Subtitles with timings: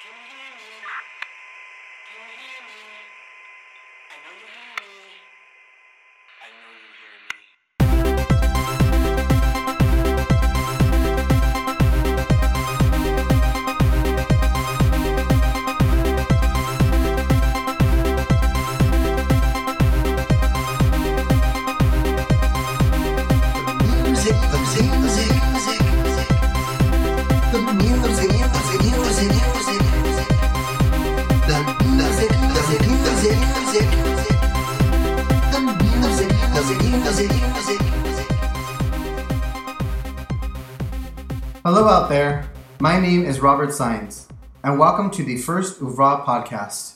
[0.00, 0.70] Can you hear me?
[2.06, 2.82] Can you hear me?
[4.10, 5.07] I know you hear me.
[41.62, 42.50] Hello out there.
[42.80, 44.26] My name is Robert Sines,
[44.64, 46.94] and welcome to the first Ouvra podcast.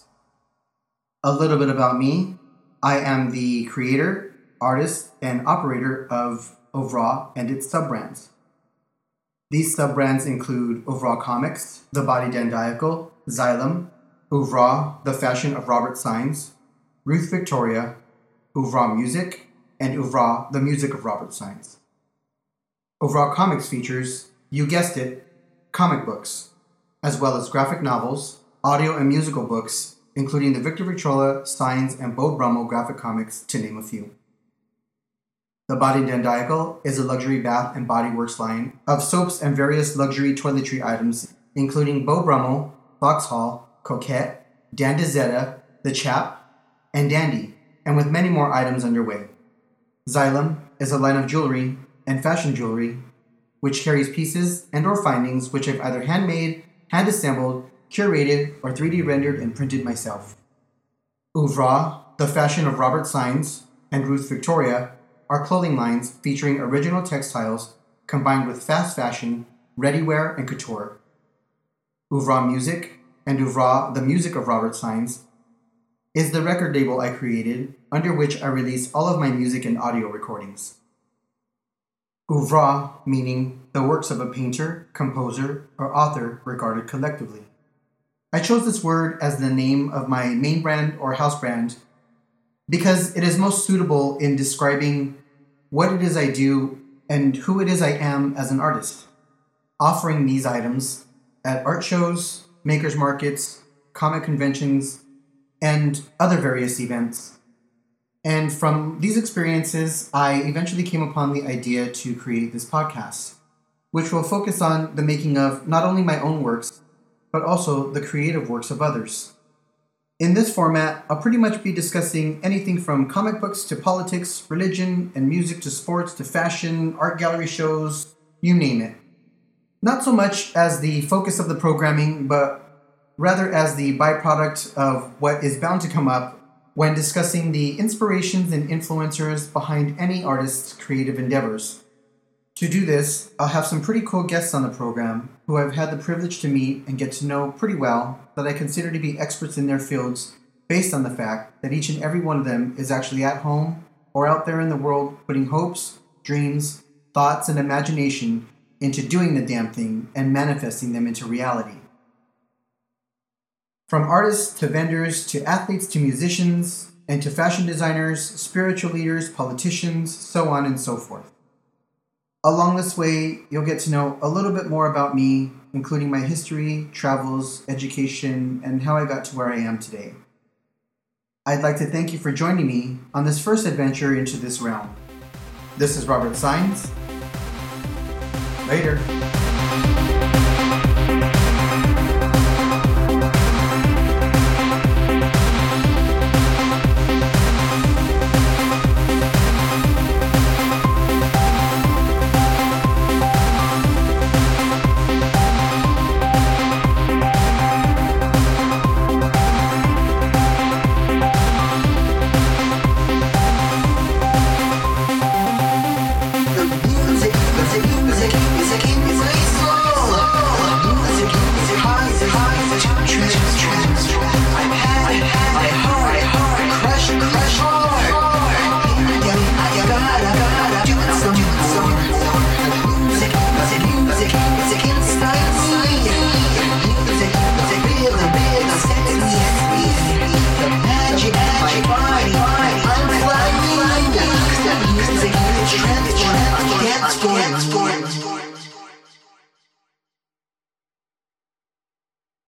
[1.23, 2.37] A little bit about me.
[2.83, 8.31] I am the creator, artist, and operator of Ouvra and its sub-brands.
[9.51, 13.91] These sub-brands include Ouvra Comics, The Body Dandiacal, Xylem,
[14.31, 16.53] Ouvra, The Fashion of Robert Sines,
[17.05, 17.97] Ruth Victoria,
[18.57, 19.49] Ouvra Music,
[19.83, 21.79] and Ouvra, The Music of Robert Sines.
[23.03, 25.27] Ouvra Comics features, you guessed it,
[25.73, 26.51] comic books,
[27.03, 32.15] as well as graphic novels, audio and musical books, including the Victor Victrola, Signs, and
[32.15, 34.15] Beau Brummell graphic comics, to name a few.
[35.69, 39.97] The Body Dandiacal is a luxury bath and body works line of soaps and various
[39.97, 46.39] luxury toiletry items, including Beau Brummell, Vauxhall, Coquette, Dandizetta, The Chap,
[46.95, 49.27] and Dandy, and with many more items underway.
[50.09, 52.99] Xylem is a line of jewelry and fashion jewelry
[53.61, 59.07] which carries pieces and or findings which I've either handmade, hand assembled, curated, or 3D
[59.07, 60.37] rendered and printed myself.
[61.37, 64.91] Ouvra, the fashion of Robert Sines, and Ruth Victoria
[65.31, 67.75] are clothing lines featuring original textiles
[68.09, 70.99] combined with fast fashion, ready-wear, and couture.
[72.13, 75.21] Ouvra Music and Ouvra, the music of Robert Sines,
[76.15, 79.79] is the record label I created under which I release all of my music and
[79.79, 80.75] audio recordings.
[82.31, 87.45] Ouvra meaning the works of a painter, composer, or author regarded collectively.
[88.33, 91.77] I chose this word as the name of my main brand or house brand
[92.69, 95.19] because it is most suitable in describing
[95.71, 99.07] what it is I do and who it is I am as an artist,
[99.81, 101.05] offering these items
[101.45, 103.61] at art shows, makers markets,
[103.93, 105.01] comic conventions,
[105.63, 107.39] and other various events
[108.25, 113.35] and from these experiences, I eventually came upon the idea to create this podcast,
[113.91, 116.81] which will focus on the making of not only my own works,
[117.33, 119.33] but also the creative works of others.
[120.21, 125.11] In this format, I'll pretty much be discussing anything from comic books to politics, religion,
[125.17, 128.95] and music to sports to fashion, art gallery shows, you name it.
[129.83, 132.62] Not so much as the focus of the programming, but
[133.17, 136.39] rather as the byproduct of what is bound to come up
[136.75, 141.83] when discussing the inspirations and influencers behind any artist's creative endeavors.
[142.57, 145.91] To do this, I'll have some pretty cool guests on the program who I've had
[145.91, 149.19] the privilege to meet and get to know pretty well that I consider to be
[149.19, 150.37] experts in their fields
[150.69, 153.85] based on the fact that each and every one of them is actually at home
[154.15, 158.49] or out there in the world putting hopes, dreams, thoughts, and imagination
[158.81, 161.82] into doing the damn thing and manifesting them into reality.
[163.93, 170.17] From artists to vendors to athletes to musicians and to fashion designers, spiritual leaders, politicians,
[170.17, 171.31] so on and so forth.
[172.43, 176.21] Along this way, you'll get to know a little bit more about me, including my
[176.21, 180.15] history, travels, education, and how I got to where I am today.
[181.45, 184.97] I'd like to thank you for joining me on this first adventure into this realm.
[185.77, 186.91] This is Robert Sines.
[188.67, 188.99] Later.